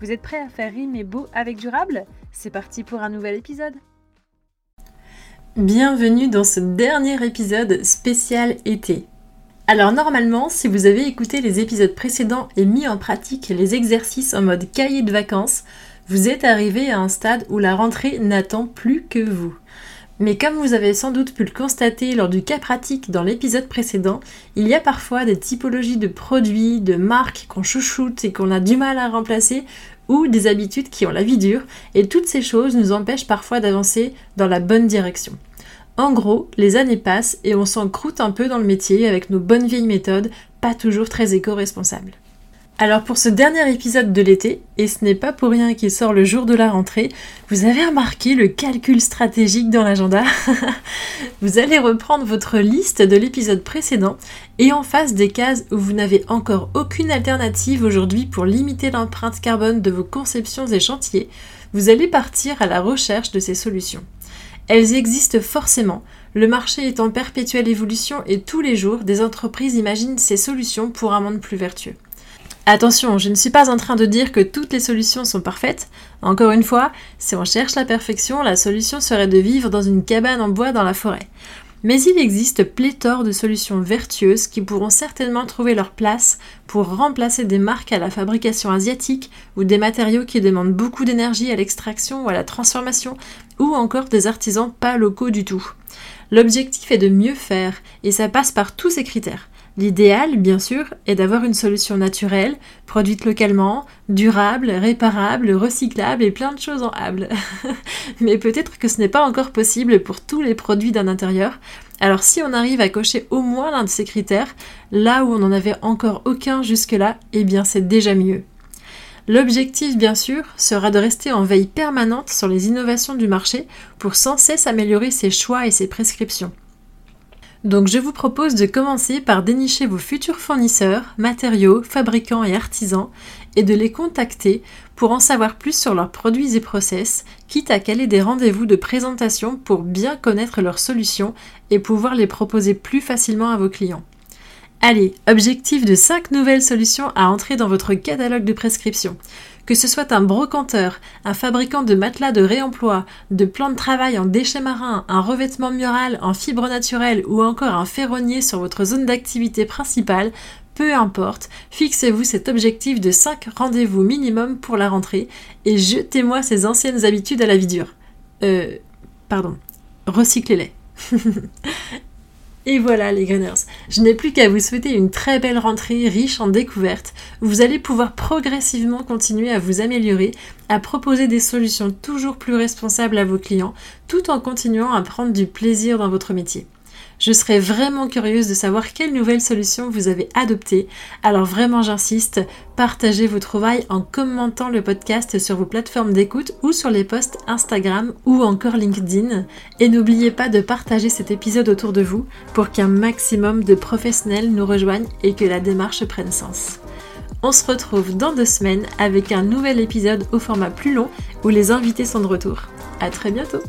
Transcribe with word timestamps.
Vous 0.00 0.12
êtes 0.12 0.22
prêts 0.22 0.40
à 0.40 0.48
faire 0.48 0.72
rimer 0.72 1.02
beau 1.02 1.26
avec 1.32 1.56
durable? 1.56 2.04
C'est 2.30 2.50
parti 2.50 2.84
pour 2.84 3.00
un 3.00 3.08
nouvel 3.08 3.34
épisode 3.34 3.74
Bienvenue 5.56 6.28
dans 6.28 6.44
ce 6.44 6.60
dernier 6.60 7.20
épisode 7.24 7.84
spécial 7.84 8.58
été. 8.64 9.06
Alors 9.66 9.90
normalement, 9.90 10.48
si 10.50 10.68
vous 10.68 10.86
avez 10.86 11.04
écouté 11.08 11.40
les 11.40 11.58
épisodes 11.58 11.96
précédents 11.96 12.48
et 12.56 12.64
mis 12.64 12.86
en 12.86 12.96
pratique 12.96 13.48
les 13.48 13.74
exercices 13.74 14.34
en 14.34 14.42
mode 14.42 14.70
cahier 14.70 15.02
de 15.02 15.10
vacances, 15.10 15.64
vous 16.06 16.28
êtes 16.28 16.44
arrivé 16.44 16.90
à 16.90 17.00
un 17.00 17.08
stade 17.08 17.44
où 17.48 17.58
la 17.58 17.74
rentrée 17.74 18.20
n'attend 18.20 18.66
plus 18.66 19.02
que 19.02 19.18
vous. 19.18 19.58
Mais 20.20 20.36
comme 20.36 20.54
vous 20.54 20.74
avez 20.74 20.94
sans 20.94 21.12
doute 21.12 21.32
pu 21.32 21.44
le 21.44 21.52
constater 21.52 22.14
lors 22.14 22.28
du 22.28 22.42
cas 22.42 22.58
pratique 22.58 23.10
dans 23.12 23.22
l'épisode 23.22 23.68
précédent, 23.68 24.18
il 24.56 24.66
y 24.66 24.74
a 24.74 24.80
parfois 24.80 25.24
des 25.24 25.38
typologies 25.38 25.96
de 25.96 26.08
produits, 26.08 26.80
de 26.80 26.96
marques 26.96 27.46
qu'on 27.48 27.62
chouchoute 27.62 28.24
et 28.24 28.32
qu'on 28.32 28.50
a 28.50 28.58
du 28.58 28.76
mal 28.76 28.98
à 28.98 29.08
remplacer, 29.08 29.64
ou 30.08 30.26
des 30.26 30.46
habitudes 30.46 30.90
qui 30.90 31.06
ont 31.06 31.10
la 31.10 31.22
vie 31.22 31.38
dure, 31.38 31.62
et 31.94 32.08
toutes 32.08 32.26
ces 32.26 32.42
choses 32.42 32.76
nous 32.76 32.92
empêchent 32.92 33.26
parfois 33.26 33.60
d'avancer 33.60 34.14
dans 34.36 34.48
la 34.48 34.60
bonne 34.60 34.86
direction. 34.86 35.32
En 35.96 36.12
gros, 36.12 36.48
les 36.56 36.76
années 36.76 36.96
passent 36.96 37.38
et 37.44 37.54
on 37.54 37.66
s'en 37.66 37.88
croûte 37.88 38.20
un 38.20 38.30
peu 38.30 38.48
dans 38.48 38.58
le 38.58 38.64
métier 38.64 39.08
avec 39.08 39.30
nos 39.30 39.40
bonnes 39.40 39.66
vieilles 39.66 39.82
méthodes, 39.82 40.30
pas 40.60 40.74
toujours 40.74 41.08
très 41.08 41.34
éco-responsables. 41.34 42.12
Alors 42.80 43.02
pour 43.02 43.18
ce 43.18 43.28
dernier 43.28 43.68
épisode 43.72 44.12
de 44.12 44.22
l'été, 44.22 44.62
et 44.76 44.86
ce 44.86 45.04
n'est 45.04 45.16
pas 45.16 45.32
pour 45.32 45.50
rien 45.50 45.74
qu'il 45.74 45.90
sort 45.90 46.12
le 46.12 46.22
jour 46.22 46.46
de 46.46 46.54
la 46.54 46.70
rentrée, 46.70 47.08
vous 47.50 47.64
avez 47.64 47.84
remarqué 47.84 48.36
le 48.36 48.46
calcul 48.46 49.00
stratégique 49.00 49.68
dans 49.68 49.82
l'agenda 49.82 50.22
Vous 51.42 51.58
allez 51.58 51.80
reprendre 51.80 52.24
votre 52.24 52.58
liste 52.58 53.02
de 53.02 53.16
l'épisode 53.16 53.64
précédent 53.64 54.16
et 54.60 54.72
en 54.72 54.84
face 54.84 55.14
des 55.14 55.28
cases 55.28 55.64
où 55.72 55.76
vous 55.76 55.92
n'avez 55.92 56.24
encore 56.28 56.70
aucune 56.74 57.10
alternative 57.10 57.82
aujourd'hui 57.82 58.26
pour 58.26 58.44
limiter 58.44 58.92
l'empreinte 58.92 59.40
carbone 59.40 59.82
de 59.82 59.90
vos 59.90 60.04
conceptions 60.04 60.68
et 60.68 60.78
chantiers, 60.78 61.28
vous 61.72 61.88
allez 61.88 62.06
partir 62.06 62.62
à 62.62 62.66
la 62.66 62.80
recherche 62.80 63.32
de 63.32 63.40
ces 63.40 63.56
solutions. 63.56 64.04
Elles 64.68 64.94
existent 64.94 65.40
forcément, 65.40 66.04
le 66.32 66.46
marché 66.46 66.86
est 66.86 67.00
en 67.00 67.10
perpétuelle 67.10 67.66
évolution 67.66 68.22
et 68.26 68.40
tous 68.40 68.60
les 68.60 68.76
jours 68.76 68.98
des 68.98 69.20
entreprises 69.20 69.74
imaginent 69.74 70.18
ces 70.18 70.36
solutions 70.36 70.90
pour 70.90 71.12
un 71.12 71.20
monde 71.20 71.40
plus 71.40 71.56
vertueux. 71.56 71.96
Attention, 72.70 73.16
je 73.16 73.30
ne 73.30 73.34
suis 73.34 73.48
pas 73.48 73.70
en 73.70 73.78
train 73.78 73.96
de 73.96 74.04
dire 74.04 74.30
que 74.30 74.40
toutes 74.40 74.74
les 74.74 74.78
solutions 74.78 75.24
sont 75.24 75.40
parfaites. 75.40 75.88
Encore 76.20 76.50
une 76.50 76.62
fois, 76.62 76.92
si 77.18 77.34
on 77.34 77.46
cherche 77.46 77.76
la 77.76 77.86
perfection, 77.86 78.42
la 78.42 78.56
solution 78.56 79.00
serait 79.00 79.26
de 79.26 79.38
vivre 79.38 79.70
dans 79.70 79.80
une 79.80 80.04
cabane 80.04 80.42
en 80.42 80.50
bois 80.50 80.72
dans 80.72 80.82
la 80.82 80.92
forêt. 80.92 81.30
Mais 81.82 81.98
il 82.02 82.18
existe 82.18 82.64
pléthore 82.64 83.24
de 83.24 83.32
solutions 83.32 83.80
vertueuses 83.80 84.48
qui 84.48 84.60
pourront 84.60 84.90
certainement 84.90 85.46
trouver 85.46 85.74
leur 85.74 85.92
place 85.92 86.38
pour 86.66 86.94
remplacer 86.94 87.46
des 87.46 87.58
marques 87.58 87.92
à 87.92 87.98
la 87.98 88.10
fabrication 88.10 88.70
asiatique 88.70 89.30
ou 89.56 89.64
des 89.64 89.78
matériaux 89.78 90.26
qui 90.26 90.42
demandent 90.42 90.74
beaucoup 90.74 91.06
d'énergie 91.06 91.50
à 91.50 91.56
l'extraction 91.56 92.26
ou 92.26 92.28
à 92.28 92.34
la 92.34 92.44
transformation 92.44 93.16
ou 93.58 93.74
encore 93.74 94.10
des 94.10 94.26
artisans 94.26 94.74
pas 94.78 94.98
locaux 94.98 95.30
du 95.30 95.46
tout. 95.46 95.72
L'objectif 96.30 96.90
est 96.90 96.98
de 96.98 97.08
mieux 97.08 97.34
faire 97.34 97.80
et 98.04 98.12
ça 98.12 98.28
passe 98.28 98.52
par 98.52 98.76
tous 98.76 98.90
ces 98.90 99.04
critères. 99.04 99.48
L'idéal, 99.78 100.38
bien 100.38 100.58
sûr, 100.58 100.92
est 101.06 101.14
d'avoir 101.14 101.44
une 101.44 101.54
solution 101.54 101.96
naturelle, 101.96 102.56
produite 102.84 103.24
localement, 103.24 103.86
durable, 104.08 104.72
réparable, 104.72 105.52
recyclable 105.52 106.24
et 106.24 106.32
plein 106.32 106.52
de 106.52 106.58
choses 106.58 106.82
en 106.82 106.90
hable. 106.90 107.28
Mais 108.20 108.38
peut-être 108.38 108.78
que 108.78 108.88
ce 108.88 108.98
n'est 108.98 109.08
pas 109.08 109.24
encore 109.24 109.52
possible 109.52 110.00
pour 110.00 110.20
tous 110.20 110.42
les 110.42 110.56
produits 110.56 110.90
d'un 110.90 111.06
intérieur. 111.06 111.60
Alors 112.00 112.24
si 112.24 112.42
on 112.42 112.54
arrive 112.54 112.80
à 112.80 112.88
cocher 112.88 113.28
au 113.30 113.40
moins 113.40 113.70
l'un 113.70 113.84
de 113.84 113.88
ces 113.88 114.04
critères, 114.04 114.52
là 114.90 115.24
où 115.24 115.32
on 115.32 115.38
n'en 115.38 115.52
avait 115.52 115.76
encore 115.80 116.22
aucun 116.24 116.60
jusque-là, 116.64 117.16
eh 117.32 117.44
bien 117.44 117.62
c'est 117.62 117.86
déjà 117.86 118.16
mieux. 118.16 118.42
L'objectif, 119.28 119.96
bien 119.96 120.16
sûr, 120.16 120.42
sera 120.56 120.90
de 120.90 120.98
rester 120.98 121.30
en 121.30 121.44
veille 121.44 121.68
permanente 121.68 122.30
sur 122.30 122.48
les 122.48 122.66
innovations 122.66 123.14
du 123.14 123.28
marché 123.28 123.68
pour 124.00 124.16
sans 124.16 124.38
cesse 124.38 124.66
améliorer 124.66 125.12
ses 125.12 125.30
choix 125.30 125.68
et 125.68 125.70
ses 125.70 125.86
prescriptions. 125.86 126.50
Donc 127.64 127.88
je 127.88 127.98
vous 127.98 128.12
propose 128.12 128.54
de 128.54 128.66
commencer 128.66 129.20
par 129.20 129.42
dénicher 129.42 129.86
vos 129.86 129.98
futurs 129.98 130.38
fournisseurs, 130.38 131.14
matériaux, 131.18 131.82
fabricants 131.82 132.44
et 132.44 132.54
artisans 132.54 133.08
et 133.56 133.64
de 133.64 133.74
les 133.74 133.90
contacter 133.90 134.62
pour 134.94 135.10
en 135.10 135.18
savoir 135.18 135.56
plus 135.56 135.76
sur 135.76 135.94
leurs 135.94 136.12
produits 136.12 136.54
et 136.54 136.60
process, 136.60 137.24
quitte 137.48 137.72
à 137.72 137.80
caler 137.80 138.06
des 138.06 138.22
rendez-vous 138.22 138.64
de 138.64 138.76
présentation 138.76 139.56
pour 139.56 139.82
bien 139.82 140.14
connaître 140.16 140.60
leurs 140.60 140.78
solutions 140.78 141.34
et 141.70 141.80
pouvoir 141.80 142.14
les 142.14 142.28
proposer 142.28 142.74
plus 142.74 143.00
facilement 143.00 143.50
à 143.50 143.56
vos 143.56 143.68
clients. 143.68 144.04
Allez, 144.80 145.14
objectif 145.28 145.84
de 145.84 145.96
5 145.96 146.30
nouvelles 146.30 146.62
solutions 146.62 147.08
à 147.16 147.28
entrer 147.28 147.56
dans 147.56 147.66
votre 147.66 147.94
catalogue 147.94 148.44
de 148.44 148.52
prescription. 148.52 149.16
Que 149.68 149.74
ce 149.74 149.86
soit 149.86 150.12
un 150.12 150.22
brocanteur, 150.22 150.98
un 151.26 151.34
fabricant 151.34 151.82
de 151.82 151.94
matelas 151.94 152.32
de 152.32 152.40
réemploi, 152.40 153.04
de 153.30 153.44
plans 153.44 153.68
de 153.68 153.74
travail 153.74 154.18
en 154.18 154.24
déchets 154.24 154.62
marins, 154.62 155.04
un 155.08 155.20
revêtement 155.20 155.70
mural 155.70 156.18
en 156.22 156.32
fibres 156.32 156.70
naturelles 156.70 157.22
ou 157.26 157.42
encore 157.42 157.74
un 157.74 157.84
ferronnier 157.84 158.40
sur 158.40 158.60
votre 158.60 158.86
zone 158.86 159.04
d'activité 159.04 159.66
principale, 159.66 160.32
peu 160.74 160.94
importe, 160.94 161.50
fixez-vous 161.70 162.24
cet 162.24 162.48
objectif 162.48 162.98
de 162.98 163.10
5 163.10 163.46
rendez-vous 163.56 164.00
minimum 164.00 164.56
pour 164.56 164.78
la 164.78 164.88
rentrée 164.88 165.28
et 165.66 165.76
jetez-moi 165.76 166.42
ces 166.42 166.64
anciennes 166.64 167.04
habitudes 167.04 167.42
à 167.42 167.46
la 167.46 167.58
vie 167.58 167.66
dure. 167.66 167.94
Euh, 168.42 168.74
pardon, 169.28 169.58
recyclez-les. 170.06 170.72
Et 172.66 172.78
voilà 172.78 173.12
les 173.12 173.24
Greeners, 173.24 173.64
je 173.88 174.02
n'ai 174.02 174.14
plus 174.14 174.32
qu'à 174.32 174.48
vous 174.48 174.60
souhaiter 174.60 174.92
une 174.92 175.10
très 175.10 175.38
belle 175.38 175.58
rentrée 175.58 176.08
riche 176.08 176.40
en 176.40 176.48
découvertes. 176.48 177.14
Vous 177.40 177.62
allez 177.62 177.78
pouvoir 177.78 178.14
progressivement 178.14 179.02
continuer 179.02 179.50
à 179.50 179.58
vous 179.58 179.80
améliorer, 179.80 180.32
à 180.68 180.78
proposer 180.78 181.28
des 181.28 181.40
solutions 181.40 181.90
toujours 181.90 182.36
plus 182.36 182.54
responsables 182.54 183.16
à 183.16 183.24
vos 183.24 183.38
clients, 183.38 183.74
tout 184.06 184.28
en 184.30 184.40
continuant 184.40 184.92
à 184.92 185.02
prendre 185.02 185.32
du 185.32 185.46
plaisir 185.46 185.98
dans 185.98 186.10
votre 186.10 186.34
métier. 186.34 186.66
Je 187.18 187.32
serais 187.32 187.58
vraiment 187.58 188.06
curieuse 188.06 188.48
de 188.48 188.54
savoir 188.54 188.92
quelles 188.92 189.12
nouvelles 189.12 189.40
solutions 189.40 189.90
vous 189.90 190.08
avez 190.08 190.28
adoptées. 190.34 190.86
Alors 191.22 191.44
vraiment 191.44 191.82
j'insiste, 191.82 192.40
partagez 192.76 193.26
vos 193.26 193.40
trouvailles 193.40 193.84
en 193.88 194.00
commentant 194.00 194.68
le 194.68 194.82
podcast 194.82 195.38
sur 195.38 195.56
vos 195.56 195.64
plateformes 195.66 196.12
d'écoute 196.12 196.52
ou 196.62 196.72
sur 196.72 196.90
les 196.90 197.04
posts 197.04 197.38
Instagram 197.48 198.14
ou 198.24 198.42
encore 198.42 198.76
LinkedIn. 198.76 199.46
Et 199.80 199.88
n'oubliez 199.88 200.30
pas 200.30 200.48
de 200.48 200.60
partager 200.60 201.08
cet 201.08 201.30
épisode 201.30 201.68
autour 201.68 201.92
de 201.92 202.02
vous 202.02 202.26
pour 202.54 202.70
qu'un 202.70 202.88
maximum 202.88 203.64
de 203.64 203.74
professionnels 203.74 204.52
nous 204.52 204.66
rejoignent 204.66 205.08
et 205.22 205.34
que 205.34 205.44
la 205.44 205.58
démarche 205.58 206.04
prenne 206.04 206.32
sens. 206.32 206.78
On 207.42 207.52
se 207.52 207.64
retrouve 207.66 208.16
dans 208.16 208.34
deux 208.34 208.44
semaines 208.44 208.86
avec 208.98 209.32
un 209.32 209.42
nouvel 209.42 209.80
épisode 209.80 210.26
au 210.32 210.38
format 210.38 210.70
plus 210.70 210.92
long 210.92 211.08
où 211.44 211.48
les 211.48 211.70
invités 211.70 212.04
sont 212.04 212.20
de 212.20 212.26
retour. 212.26 212.62
À 213.00 213.10
très 213.10 213.30
bientôt! 213.30 213.62